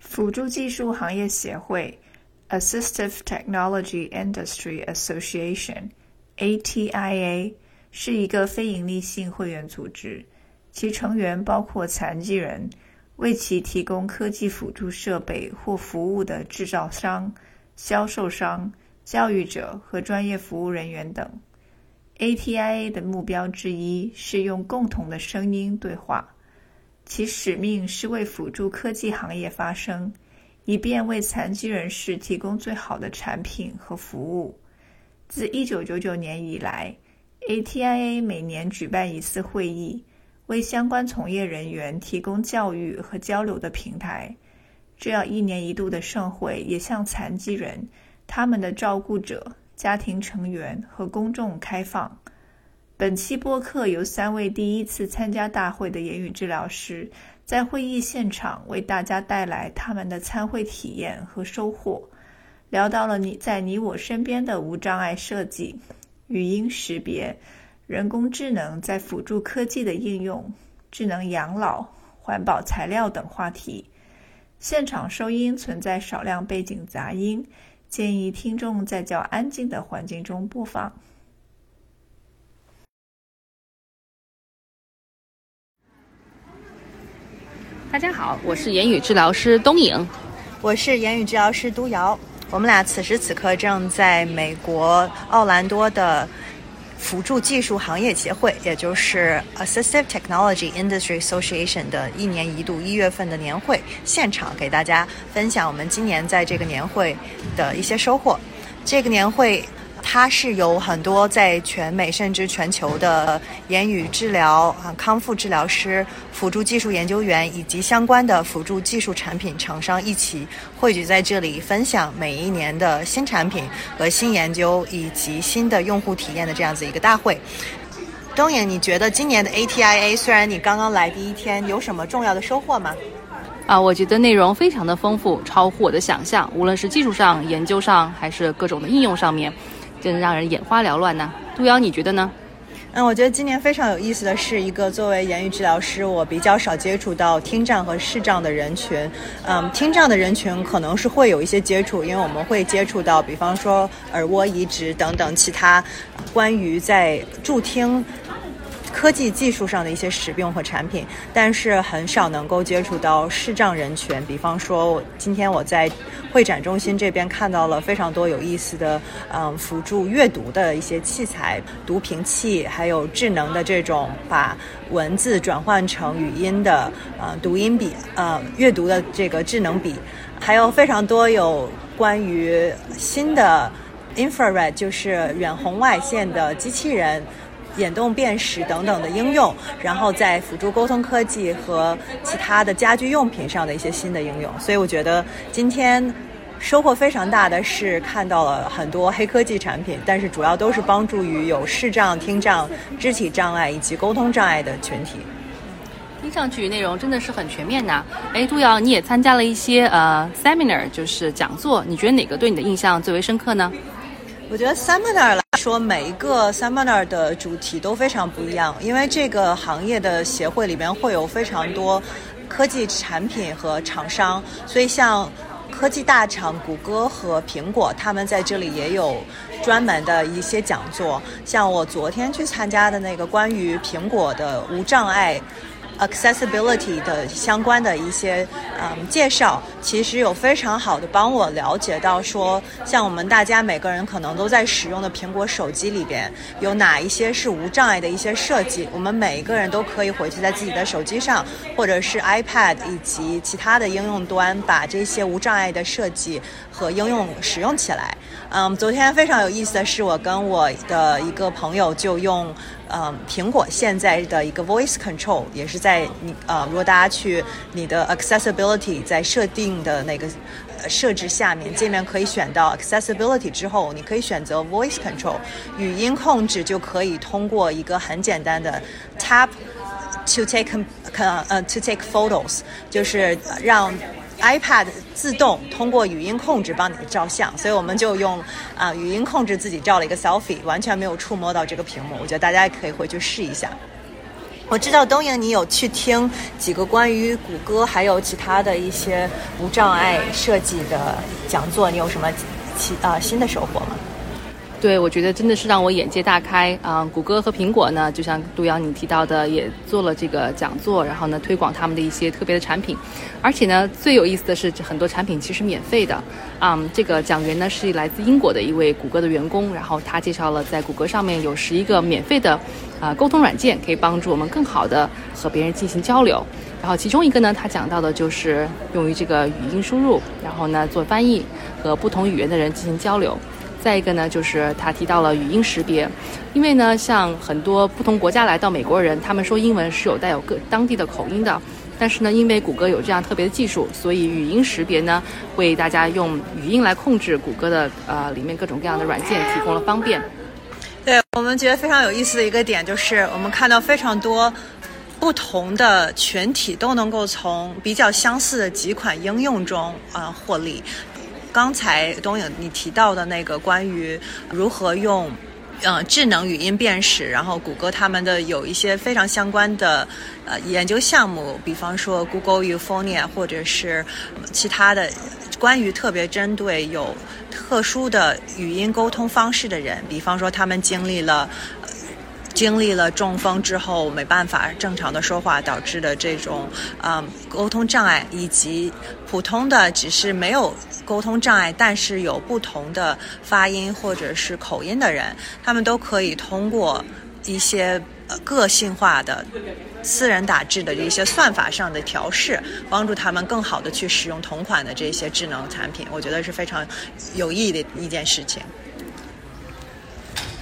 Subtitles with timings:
[0.00, 1.96] 辅助技术行业协会
[2.48, 7.54] （Assistive Technology Industry Association，ATIA）
[7.92, 10.26] 是一个非营利性会员组织，
[10.72, 12.68] 其成员包括残疾人、
[13.16, 17.32] 为其提供科技辅助设备或服务的制造商、
[17.76, 18.72] 销售商。
[19.02, 21.28] 教育者和专业服务人员等
[22.18, 26.36] ，ATIA 的目标之一是用共同的声音对话。
[27.10, 30.12] 其使命是为辅助科技行业发声，
[30.64, 34.56] 以便为残疾人士提供最好的产品和服务。
[35.26, 36.94] 自1999年以来
[37.48, 40.04] ，ATIA 每年举办一次会议，
[40.46, 44.32] 为相关从业人员提供教育和交流的平台。
[44.96, 47.88] 这样一年一度的盛会也向残疾人。
[48.28, 52.16] 他们的照顾者、家庭成员和公众开放。
[53.00, 57.10] 本期播客由三位第一次参加大会的言语治疗师
[57.46, 62.10] 在会议现场为大家带来他们的参会体验和收获，
[62.68, 65.80] 聊到了你在你我身边的无障碍设计、
[66.26, 67.38] 语音识别、
[67.86, 70.52] 人工智能在辅助科技的应用、
[70.90, 71.86] 智能养老、
[72.20, 73.86] 环保材料等话题。
[74.58, 77.46] 现场收音存在少量背景杂音。
[77.88, 80.92] 建议听众在较安静的环境中播放。
[87.92, 90.08] 大家好，我是言语治疗师东颖，
[90.60, 92.16] 我是言语治疗师都瑶。
[92.48, 96.28] 我们俩此时此刻正在美国奥兰多的。
[96.96, 107.16] 辅助技术行业协会，也就是 Assistive Technology Industry Association 的一年一度一月份的年会现场，给大家分享我们今年在这个年会
[107.56, 108.38] 的一些收获。
[108.84, 109.64] 这个年会。
[110.12, 120.44] 它是由很多在全美甚至全球的言语治疗啊康复治疗师、辅助技术研究员以及相关的辅助技术产品厂商一起
[120.76, 123.62] 汇聚在这里，分享每一年的新产品
[123.96, 127.40] 和新研究以及新的用户体验的这样子一个大会。
[128.34, 132.92] 东野，你觉得今年的 ATIA 虽然你刚刚来第一天，有什么重要的收获吗？
[133.68, 139.52] 啊，我觉得内容非常的丰富，超乎我的想象，无论是技术上、研究上，还是各种的应用上面。
[140.00, 141.32] 真的让人眼花缭乱呢。
[141.56, 142.30] 杜瑶，你觉得呢？
[142.92, 149.08] 嗯，我觉得今年非常有意思的是，一个作为言语治疗师，我比较少接触到听障和视障的人群。
[149.46, 155.82] 嗯，听障的人群可能是会有一些接触，因为我们会接触到，比方说耳蜗移植等等其他
[156.32, 158.04] 关于在助听。
[158.92, 164.20] 科技技术上的一些使用和产品，但是很少能够接触到视障人群。
[164.26, 165.90] 比方说，今天我在
[166.32, 169.00] 会展中心这边看到了非常多有意思的，
[169.32, 174.56] 嗯，辅助阅读的一些器材，读屏器，还有智能的这种把
[174.90, 179.94] 文字转换成语音的，呃，读音笔，呃，阅读的这个智能笔，
[180.40, 183.70] 还有非常多有关于新的
[184.16, 187.22] infrared，就是远红外线的机器人。
[187.80, 189.52] 眼动辨识等等的应用，
[189.82, 196.14] 然后在辅助沟通科技和其他的家居用品上的一些新的应用，所以我觉得今天
[196.58, 202.68] 收获非常大的是看到了很多黑科技产品，但是主要都是帮助于有视障、听障、
[202.98, 205.20] 肢体障碍以及沟通障碍的群体。
[206.20, 208.04] 听上去内容真的是很全面呐！
[208.34, 213.72] 哎，杜瑶，你也参加了一些呃 seminar，就是讲座，你觉得哪个对你的印象最为深刻呢？
[214.50, 222.02] 我觉得 seminar 来说，每一个 seminar 的主题都非常不一样，因为这个行业的协会里边会有非常多
[222.48, 225.30] 科技产品和厂商，所以像
[225.70, 229.22] 科技大厂谷歌和苹果，他们在这里也有
[229.62, 231.20] 专门的一些讲座。
[231.44, 235.38] 像我昨天去参加的那个关于苹果的无障碍。
[236.00, 238.46] Accessibility 的相关的一些
[238.80, 251.44] 嗯介绍，其实有非常好的帮我了解到说，像我们大家每个人可能都在使用的苹果手机里边，有哪一些是无障碍的一些设计，我们每一个人都可以回去在自己的手机上，
[251.76, 256.40] 或者是 iPad 以及其他的应用端，把这些无障碍的设计
[256.72, 258.16] 和应用使用起来。
[258.48, 262.52] 嗯，昨天非常有意思的是，我跟我的一个朋友就用。
[262.92, 267.42] 嗯，苹果现在的一个 Voice Control 也是在你呃，如果大家去
[267.72, 270.26] 你的 Accessibility 在设定的那个
[270.88, 275.36] 设置下面，界面可以选到 Accessibility 之后，你可以选择 Voice Control
[275.78, 278.82] 语音控制，就可以通过一个很简单的
[279.18, 279.48] Tap
[280.26, 280.84] to take
[281.48, 283.92] 呃 to take photos，就是让。
[284.40, 288.42] iPad 自动通过语音控制帮你照相，所以我们就用
[288.76, 292.16] 啊语音控制自己照了一个 selfie，完全没有触摸到这个屏幕。
[292.20, 293.70] 我觉得大家也可以回去试一下。
[294.68, 299.28] 我知道东营你有去听几个关于谷歌还有其他的一些
[299.58, 302.30] 无障碍设计的讲座，你有什么
[302.78, 303.96] 其啊新的收获吗？
[304.80, 307.06] 对，我觉得真的是让我眼界大开啊！
[307.12, 312.96] 谷歌和苹果呢，就像杜阳你提到的，也做了这个讲座，然后呢推广他们的一些特别的产品，
[313.42, 316.18] 而且呢最有意思的是，很多产品其实免费的
[316.58, 316.78] 啊！
[316.94, 322.58] 这个讲员呢是来自英国的一位谷歌的员工，然后他介绍了在谷歌上面有十一个免费的
[323.00, 326.42] 啊沟通软件，可以帮助我们更好的和别人进行交流。
[326.80, 331.44] 然后其中一个呢，他讲到的就是用于这个语音输入，然后呢做翻译
[331.82, 333.36] 和不同语言的人进行交流。
[333.82, 336.08] 再一个呢，就是他提到了语音识别，
[336.52, 341.60] 因为呢，像很多不同国家来到美国人，他们说英文是有带有各当地的口音的，
[341.98, 345.22] 但是呢，因为谷歌有这样特别的技术，所以语音识别呢，
[345.56, 350.22] 为大家用语音来控制谷歌的呃里面各种各样的软件提供了方便。
[351.02, 354.52] 对我们觉得非常有意思的一个点，就是我们看到非常多
[355.18, 360.82] 不同的群体都能够从比较相似的几款应用中啊获利。
[361.52, 364.18] 刚才东影你提到的那个关于
[364.50, 365.30] 如何用，
[365.82, 370.06] 嗯，智能语音辨识，然后谷歌他们的有一些非常相关的
[370.46, 374.04] 呃研究项目，比方说 Google Euphonia 或者是
[374.52, 375.10] 其他的
[375.58, 377.14] 关于特别针对有
[377.50, 381.48] 特殊的语音沟通方式的人，比方说他们经历了。
[382.60, 386.68] 经历了中风之后没办法正常的说话导致的这种
[387.00, 388.92] 啊沟通障碍，以及
[389.26, 390.74] 普通的只是没有
[391.06, 397.02] 沟通障碍，但是有不同的发音或者是口音的人，他们都可以通过
[397.46, 397.98] 一些
[398.44, 399.42] 个性化的
[400.02, 406.06] 私人打字的一些算法上的调试，帮助他们更好的去使用同款的这些智能产品。
[406.10, 406.86] 我觉得是非常
[407.34, 408.62] 有意义的一件事情。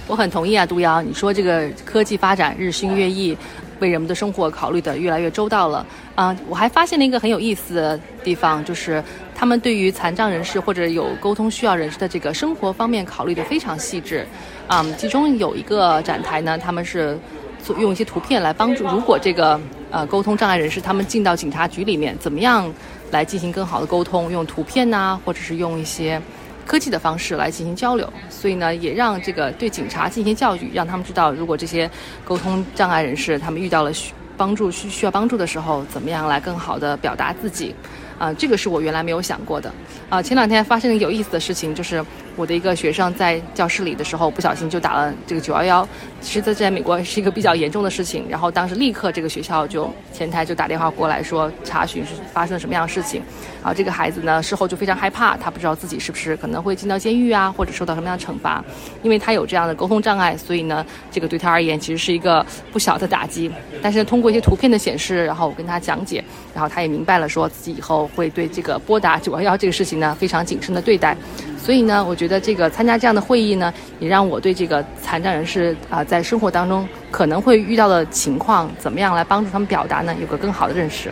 [0.09, 3.37] 我很同意啊，杜瑶，你说这个科技发展日新月异，
[3.77, 5.85] 为人们的生活考虑的越来越周到了
[6.15, 6.35] 啊！
[6.47, 9.03] 我还发现了一个很有意思的地方，就是
[9.35, 14.25] 他们对于残障人士或者有沟通需要人士的这个生活方面考虑的非常细致
[14.67, 14.83] 啊。
[14.97, 17.15] 其中有一个展台呢，他们是
[17.63, 19.61] 做用一些图片来帮助，如果这个
[19.91, 22.67] 呃沟通障碍人士他们进到警察局里面，怎么样
[23.11, 24.31] 来进行更好的沟通？
[24.31, 26.19] 用图片呐，或者是用一些。
[26.69, 31.89] 科技的方式来进行交流，所以呢，也让这个对警察进行教育，让他们知道，如果这些
[32.23, 37.73] 沟通障碍人士他们遇到了需帮助需需要帮助的时候，怎么样来更好的表达自己。
[38.19, 39.73] 啊，这个是我原来没有想过的。
[40.09, 42.05] 啊，前两天发生一个有意思的事情，就是
[42.39, 45.89] 我的一个学生在教室里的时候，不小心就打了这个九幺幺。
[46.21, 48.25] 其实，在在美国是一个比较严重的事情。
[48.29, 53.21] 然后当时立刻这个学校就前台就打电话过来说查询是发生了什么样的事情。
[53.61, 58.63] 然后，这个孩子呢事后就非常害怕，他不知道自己是不是可能会进到监狱啊，或者受到什么样的惩罚。
[59.03, 63.51] 因为他有这样的沟通障碍，所以呢，这个对他而言其实是一个不小的打击。
[63.81, 68.09] 但是通过一些图片的显示，然后我跟他讲解，然后他也明白了，说自己以后。
[68.15, 71.15] 会对这个拨打九幺幺这个事情呢非常谨慎的对待，
[71.57, 81.11] 所以呢，我觉得的这个参加这样的会议呢，也让我对这个残障人士啊在生活当中可能会遇到的情况，怎么样来帮助他们表达呢，有个更好的认识。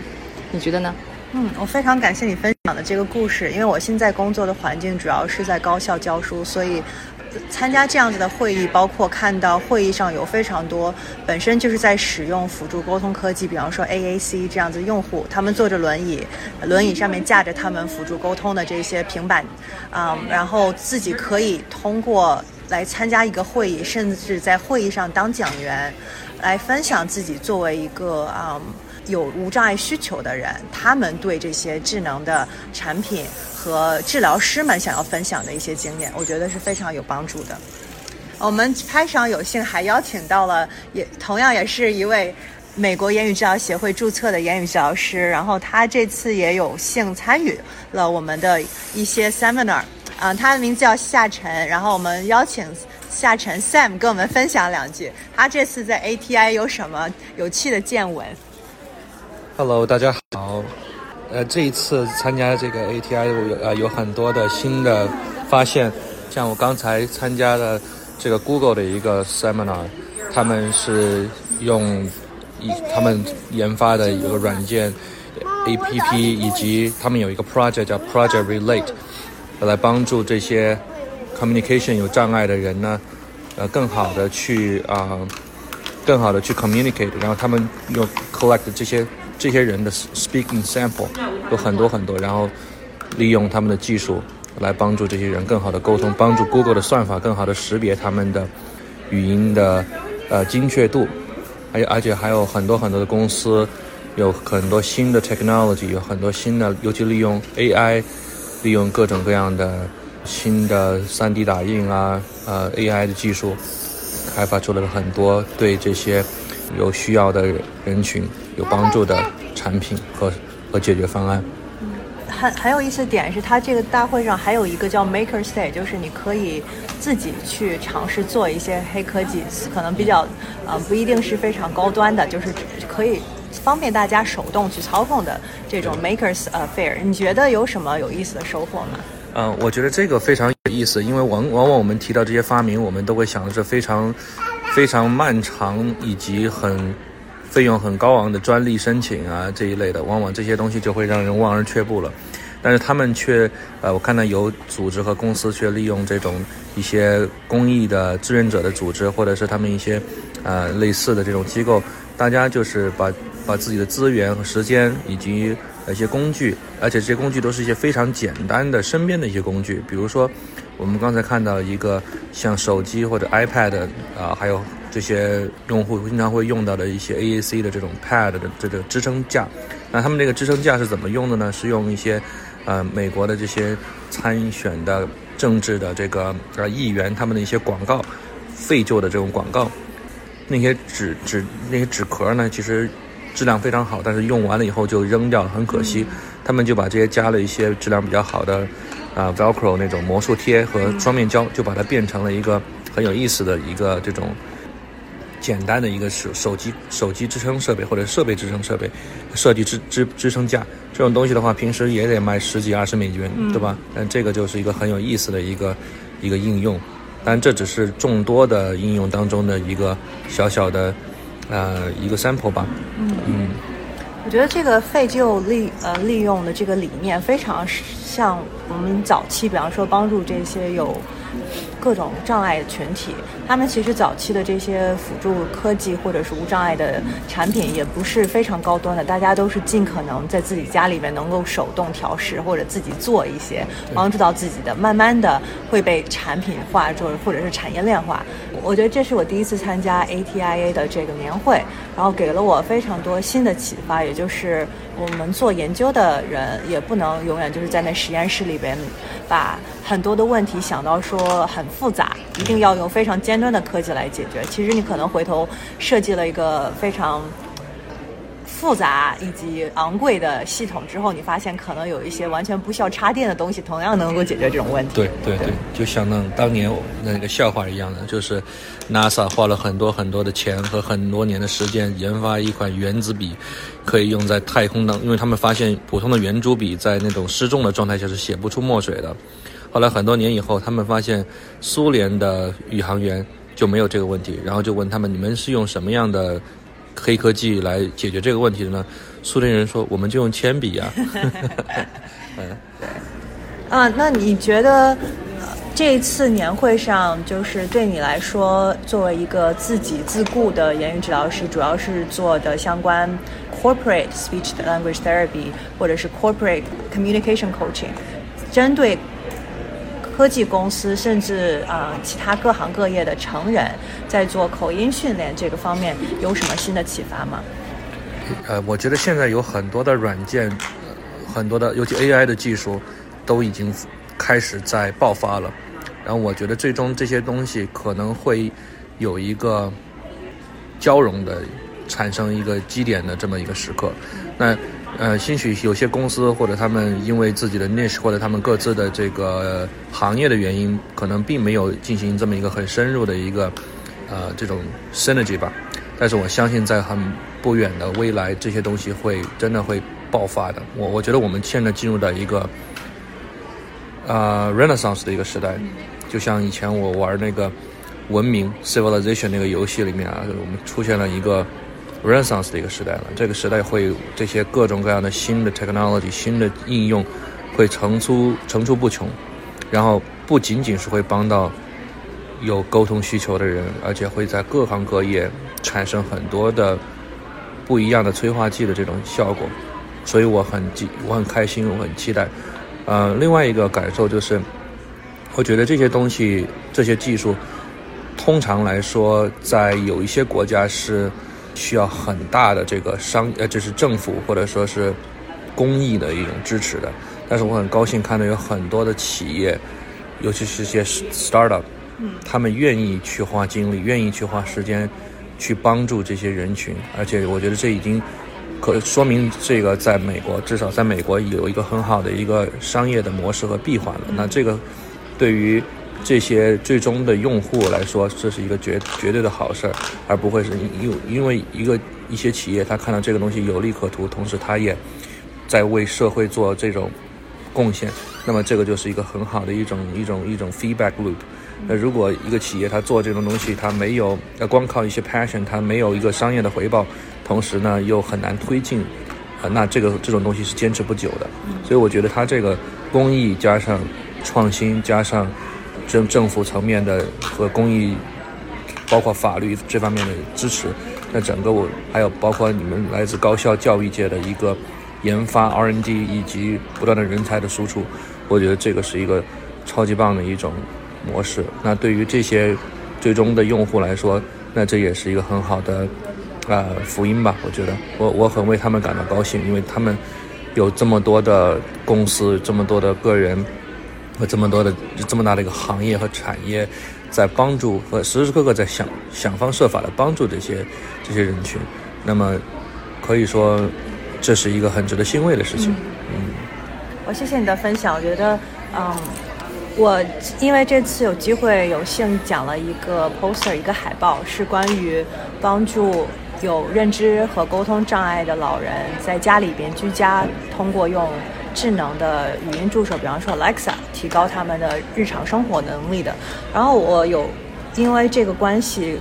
[0.52, 0.94] 你觉得呢？
[1.34, 6.82] 嗯，我非常感谢你分享的这个故事，因为我现在工作的环境主要是在高校教书，所以。
[7.50, 10.94] 参加这样子的会议，包括看到会议上有非常多
[11.26, 16.26] 本身就是在使用辅助沟通科技，比方说 AAC 这样子用户，他们坐着轮椅，
[16.64, 19.46] 轮椅上面架着他们辅助沟通的这些平板，
[19.92, 25.94] 啊，然后自己可以通过来参加一个会议，甚至在会议上当讲员，
[26.42, 28.60] 来分享自己作为一个啊。
[29.08, 37.58] 有无障碍需求的人，他们对这些智能的产品和治疗师们想要分享的一些经验，我觉得是非常有帮助的。
[38.40, 42.34] 我们拍上有幸还邀请到了，也同样也是一位
[42.76, 47.60] 美国言语治疗协会注册的言语治疗师，然后他这次也有幸参与
[47.94, 48.62] 了我们的
[48.94, 49.82] 一些 seminar，
[50.20, 52.68] 啊，他的名字叫夏晨，然后我们邀请
[53.10, 58.28] 夏晨 Sam 跟我们分享两句，他这次在 ATI 有什么有趣的见闻。
[59.58, 60.64] Hello，大家好。
[61.32, 65.10] 呃，这一次参加这个 ATI 有呃有很多的新的
[65.50, 65.92] 发现，
[66.30, 67.82] 像我刚才参加的
[68.20, 69.86] 这个 Google 的一个 seminar，
[70.32, 71.28] 他们是
[71.60, 72.06] 用
[72.62, 74.94] 一他们研发的一个软件
[75.66, 78.90] APP，以及他们有一个 project 叫 Project Relate，
[79.62, 80.78] 来帮助这些
[81.36, 83.02] communication 有障碍的人呢，
[83.56, 85.18] 呃，更好的去啊，
[86.06, 87.10] 更好的去 communicate。
[87.20, 89.04] 然后他们用 collect 这些
[89.38, 91.08] 这些人的 speaking sample
[91.52, 92.50] 有很多很多，然后
[93.18, 94.22] 利用他们的技术
[94.60, 98.48] 来帮助这些人更好的沟通，帮助 Google 的算法更好的识别他们的
[99.10, 99.86] 语音的
[100.30, 101.08] 呃精确度，
[101.72, 103.68] 还有而且还有很多很多的公司。
[104.18, 108.04] 有很多新的 technology，有很多新的，尤其利用 AI，
[108.64, 109.88] 利用各种各样的
[110.26, 113.56] 新的 3D 打印啊，呃 AI 的技术，
[114.36, 116.26] 开发出了很多对这些
[116.80, 117.46] 有需要的
[117.86, 118.28] 人群
[118.58, 119.18] 有帮助的
[119.56, 120.32] 产品和
[120.72, 121.42] 和解决方案。
[122.28, 126.62] 很很有意思的点是，它这个大会上还有一个叫 Maker Day，就是你可以
[127.00, 129.42] 自己去尝试做一些黑科技，
[129.74, 130.28] 可能比较
[130.66, 132.48] 呃不一定是非常高端的，就是
[132.88, 133.22] 可以。
[133.64, 139.00] 方便大家手动去操控的这种 Makers Affair，你觉得有什么有意思的收获吗？
[139.34, 144.14] 嗯，我觉得这个非常有意思，因为往往往我们提到这些发明，我们都会想的是非常
[144.74, 146.94] 非常漫长以及很
[147.58, 152.14] 费用很高昂的专利申请啊这一类的，往往这些东西就会让人望而却步了。
[152.62, 153.50] 但是他们却，
[153.82, 156.40] 呃，我看到有组织和公司却利用这种
[156.76, 160.00] 一些公益的志愿者的组织，或者是他们一些
[160.44, 161.82] 呃类似的这种机构，
[162.16, 163.12] 大家就是把。
[163.48, 165.56] 把自己的资源和时间以及
[165.90, 170.30] 一些工具，而且这些工具都是一些非常简单的身边的一些工具，比如说
[170.78, 179.48] 我们刚才看到一个像手机或者 iPad 啊，还有这些用户经常会用到的一些 AAC 的这种 Pad 的这个支撑架。
[179.92, 181.52] 那他们这个支撑架是怎么用的呢？
[181.52, 182.22] 是用一些
[182.66, 183.76] 呃美国的这些
[184.10, 185.08] 参选的
[185.38, 188.04] 政治的这个呃议员他们的一些广告
[188.54, 189.70] 废旧的这种广告，
[190.48, 192.90] 那些纸纸那些纸壳呢，其实。
[193.36, 196.04] 质量非常好，但是用完了以后就扔掉了，很可惜。
[196.44, 198.68] 他们就把这些加了一些质量比较好的，
[199.18, 202.62] 啊，Velcro 那种魔术贴和双面胶，就把它变成了一个
[202.94, 204.30] 很有意思的一个这种
[205.42, 208.88] 简单的一个手手机手机支撑设备或者设备支撑设备，
[209.34, 213.76] 设计支支支撑架这种东西的话，平时也得卖十几二十美元，对吧？
[213.96, 215.76] 但这个就是一个很有意思的一个
[216.22, 216.80] 一个应用，
[217.26, 219.98] 但这只是众多的应用当中的一个
[220.30, 220.94] 小小的。
[221.50, 222.68] 呃，一个 sample 吧。
[223.00, 223.50] 嗯嗯，
[224.28, 230.94] 我觉得这个废旧利呃利用的这个理念非常像我们早期，比方说帮助这些有。
[231.88, 233.16] 各种障碍群体，
[233.48, 245.42] 他们其实早期的这些辅助科技或者是无障碍的产品也不是非常高端的，大家都是尽可能在自己家里面能够手动调试或者自己做一些，帮助到自己的，慢慢的
[245.72, 248.22] 会被产品化，或者或者是产业链化。
[248.62, 251.64] 我觉得这是我第一次参加 ATIA 的这个年会，
[251.96, 254.68] 然后给了我非常多新的启发，也就是
[255.00, 258.78] 我们做研究的人也不能永远就是在那实验室里边
[259.30, 261.66] 把很多的问题想到说很。
[261.78, 264.42] 复杂，一定要用非常尖端的科技来解决。
[264.50, 267.22] 其实你可能回头设计了一个非常
[268.60, 274.96] 复杂以及昂贵的系统之后，你发现可能有一些完全不需要插电的东西，同样能够解决这种问题。
[274.96, 276.72] 对对对，就像那当年
[277.04, 278.42] 那个笑话一样的，就是
[278.92, 283.36] NASA 花了很多很多的钱和很多年的时间研发一款原子笔，
[283.86, 289.16] 可以用在太空当，因为他们发现普通的圆珠笔在那种失重的状态下是写不出墨水的。
[289.72, 291.24] 后来很多年以后，他们发现
[291.62, 293.24] 苏联的宇航员
[293.56, 296.42] 就没有这个问题，然后就问他们：“你们是用什么样的
[297.00, 298.86] 黑科技来解决这个问题的呢？”
[299.24, 300.92] 苏联人说：“我们就用铅笔呀。
[302.38, 302.88] ”嗯，对。
[303.70, 304.98] 啊，那你觉得
[305.76, 313.10] 这一次年会上，就是对你来说，作为一个自己自雇的言语治疗师，主要是做的相关
[313.62, 316.64] corporate speech language therapy 或者是 corporate
[316.94, 317.92] communication coaching，
[318.52, 318.98] 针对。
[320.18, 323.70] 科技公司甚至啊，其他各行各业的成人，
[324.08, 327.44] 在做口音训练这个方面有什么新的启发吗？
[328.48, 330.52] 呃，我觉得现在有很多的软件，
[331.32, 332.82] 很多的尤其 AI 的技术，
[333.28, 333.72] 都已经
[334.18, 335.54] 开始在爆发了。
[336.04, 338.52] 然后我觉得最终这些东西可能会
[338.98, 339.72] 有一个
[340.80, 341.44] 交融的，
[341.88, 343.92] 产生一个基点的这么一个时刻。
[344.36, 344.58] 那。
[344.98, 353.52] 呃，兴许有些公司或者他们因为自己的 niche 或者他们各自的这个行业的原因，可能并没有进行这么一个很深入的一个
[354.10, 354.60] 呃这种
[354.94, 355.54] synergy 吧。
[356.00, 356.98] 但是我相信在很
[357.42, 360.62] 不远的未来，这些东西会真的会爆发的。
[360.76, 362.50] 我我觉得我们现在进入到一个
[364.08, 365.60] 呃 renaissance 的一个时代，
[366.10, 367.52] 就像以前我玩那个
[368.10, 371.46] 文明 civilization 那个游戏里面啊，我们出现了一个
[372.04, 373.04] renaissance 的一个时代了。
[373.16, 377.06] 这个时代会这些各种各样的新的 technology、新的应用
[377.56, 379.08] 会层出层出不穷，
[379.72, 381.52] 然后不仅仅是会帮到
[382.42, 385.30] 有沟通需求的人，而且会在各行各业
[385.64, 386.78] 产生很多的
[387.66, 389.48] 不一样的催化剂的这种效果。
[390.06, 392.28] 所以我很记，我很开心，我很期待。
[392.86, 394.40] 呃，另外一个感受就是，
[395.36, 397.36] 我觉得这些东西、这些技术，
[398.16, 401.12] 通常来说，在有一些国家是
[401.58, 404.94] 需要很大的这个商，呃，就是政府或者说是
[405.56, 406.92] 公益的一种支持的。
[407.28, 409.60] 但是我很高兴看到有很多的企业，
[410.22, 411.64] 尤其是些 startup，
[412.24, 414.90] 他们愿意去花精力，愿意去花时间
[415.38, 418.02] 去帮助这些人群，而且我觉得这已经。
[418.60, 424.08] 可说明这个在美国，至少在美国有一个很好的一个商业的模式和闭环了。
[424.16, 424.58] 那这个
[425.16, 425.62] 对于
[426.08, 429.74] 这些最终的用户来说，这是一个绝绝对的好事儿，
[430.08, 434.74] 而不会是因因为一个一些企业他看到这个东西有利可图，同时他也
[435.50, 436.90] 在为社会做这种
[437.52, 437.92] 贡献，
[438.26, 441.16] 那么这个就是一个很好的一种一种一种 feedback loop。
[441.68, 446.86] 那如果一个企业他做这种东西，他没有要光靠一些 passion，他没有一个商业的回报。
[447.26, 448.82] 同时呢，又很难推进，
[449.52, 451.30] 那这个这种东西是坚持不久的。
[451.66, 452.58] 所以我觉得它这个
[452.94, 453.82] 公益加上
[454.24, 455.30] 创新加上
[455.88, 457.96] 政政府层面的和公益，
[458.90, 460.68] 包括法律这方面的支持，
[461.12, 464.56] 那整个我还有包括你们来自高校教育界的一个
[465.04, 467.84] 研发 R&D 以及不断的人才的输出，
[468.28, 469.24] 我觉得这个是一个
[469.66, 470.52] 超级棒的一种
[471.06, 471.44] 模式。
[471.64, 472.56] 那对于这些
[473.00, 474.22] 最终的用户来说，
[474.54, 475.88] 那这也是一个很好的。
[476.48, 477.36] 啊，福音吧！
[477.46, 479.98] 我觉得我我很为他们感到高兴，因为他们
[480.56, 483.46] 有这么多的公司，这么多的个人
[484.20, 484.74] 和这么多的
[485.08, 486.68] 这么大的一个行业和产业，
[487.10, 490.66] 在帮助和时时刻刻在想想方设法的帮助这些
[491.04, 491.60] 这些人群。
[492.04, 492.36] 那么
[493.06, 493.62] 可以说，
[494.20, 495.76] 这是一个很值得欣慰的事情。
[496.14, 496.22] 嗯，
[497.06, 497.96] 我谢谢你的分享。
[497.96, 498.40] 我觉得，
[498.76, 498.96] 嗯，
[499.76, 500.04] 我
[500.40, 505.06] 因为这次有机会有幸讲了一个 poster，一个海报，是关于
[505.40, 506.08] 帮助。
[506.42, 508.72] 有认知和沟通障碍的老人
[509.04, 510.24] 在家里边居家，
[510.56, 511.10] 通过用
[511.54, 516.14] 智能的语音助手，比方说 Alexa，提高他们的日常生活能力的。
[516.54, 517.26] 然后我有
[517.76, 519.00] 因为这个关系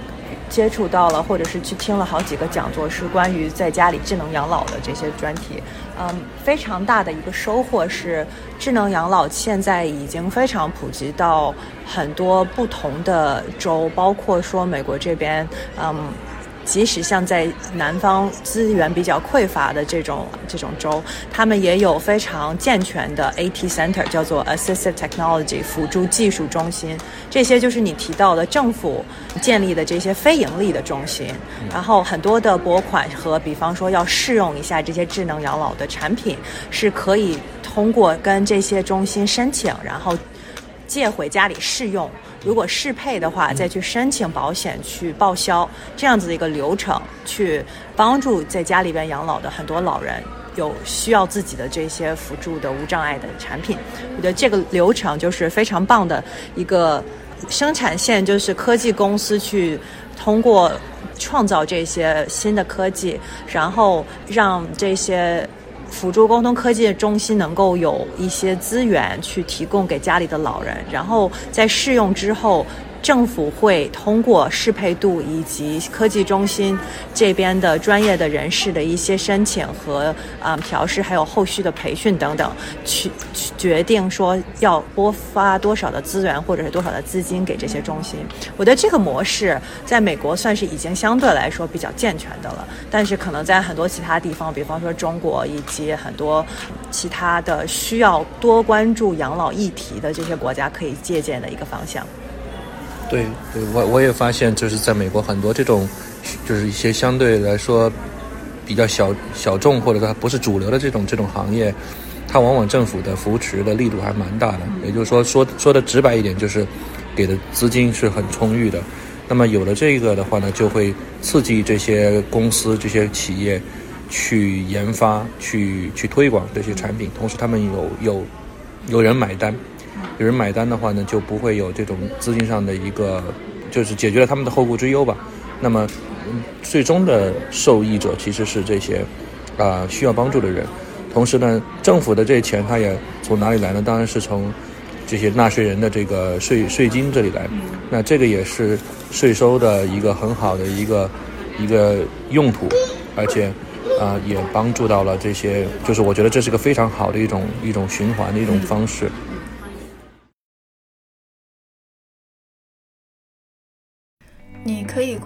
[0.49, 5.63] 接触到了，或者是去听了好几个讲座，是关于在家里智能养老的这些专题。
[6.01, 6.09] 嗯，
[6.43, 8.27] 非常大的一个收获是，
[8.59, 15.47] 智能养老现在已经非常普及到很多不同的州，包括说美国这边，
[15.79, 15.95] 嗯。
[16.67, 21.03] 即使像在南方资源比较匮乏的这种这种州，
[21.33, 26.99] 他们也有非常健全的 AT Center，叫做 Assistive Technology 辅助技术中心。
[27.31, 29.05] 这些就是你提到的政府
[29.41, 31.29] 建立的这些非盈利的中心。
[31.73, 36.37] 然后很多的拨款和，比方说要试用一下这些智能养老的产品，
[36.71, 40.19] 是可以通过跟这些中心申请，然后
[40.89, 42.11] 借回家里试用。
[42.47, 47.61] 如果适配的话，再去申请保险去报销，这样子的一个流程，去
[47.97, 50.23] 帮助在家里边养老的很多老人
[50.55, 53.77] 有需要自己的这些辅助的无障碍的产品。
[54.17, 56.23] 我觉得这个流程就是非常棒的
[56.55, 57.03] 一个
[57.49, 59.77] 生产线，就是科技公司去
[60.17, 60.71] 通过
[61.19, 65.45] 创造这些新的科技，然后让这些。
[65.91, 72.65] 辅助沟通科技的中心能够有一些资源去提供给家里的老人，然后在试用之后。
[73.07, 76.77] 政府会通过适配度以及科技中心
[77.15, 82.51] 这边的专业的人士的一些申请和啊调试，还有后续的培训等等，
[82.85, 83.09] 去
[83.57, 88.19] 决定说要拨发多少的资源或者是多少的资金给这些中心。
[88.57, 96.45] 我觉得这个模式在美国算是已经相对来说比较健全的了，但是可能在很多其他地方，比方说中国以及很多
[96.91, 102.05] 其他的需要多关注养老议题的这些国家，可以借鉴的一个方向。
[103.09, 105.89] 对，对我我也发现，就是在美国很多这种，
[106.47, 107.91] 就是一些相对来说
[108.67, 111.73] 比较小小众或者说不是主流的这种这种行业，
[112.27, 114.61] 它往往政府的扶持的力度还蛮大的。
[114.85, 116.67] 也就是说，说说的直白一点，就是
[117.15, 118.81] 给的资金是很充裕的。
[119.29, 120.93] 那么有了这个的话呢，就会
[121.23, 123.61] 刺激这些公司、这些企业
[124.11, 128.25] 去研发、去去推广这些产品，同时他们有有
[128.89, 129.55] 有人买单。
[130.19, 133.23] 有人买单的话呢，就不会有这种资金上的一个，
[133.71, 135.17] 就是解决了他们的后顾之忧吧。
[135.61, 135.87] 那么，
[136.63, 139.05] 最终的受益者其实是这些
[139.59, 140.67] 啊需要帮助的人。
[141.13, 143.81] 同时呢，政府的这些钱它也从哪里来呢？
[143.81, 144.53] 当然是从
[145.07, 147.49] 这些纳税人的这个税税金这里来。
[147.89, 148.79] 那这个也是
[149.11, 151.11] 税收的一个很好的一个
[151.59, 151.99] 一个
[152.31, 152.69] 用途，
[153.15, 153.51] 而且
[153.99, 159.11] 啊也帮助到了这些，就是我觉得这是个非常好的一种一种循环的一种方式。
[159.26, 159.26] 你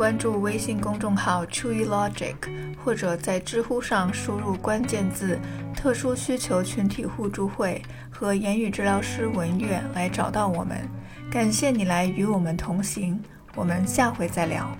[0.01, 2.35] 关注微信公众号 Chewy Logic，
[2.83, 5.39] 或者在知乎上输入关键字
[5.77, 10.79] “特殊需求群体互助会”和言语治疗师文月来找到我们。
[11.31, 13.23] 感谢你来与我们同行，
[13.55, 14.75] 我们下回再聊。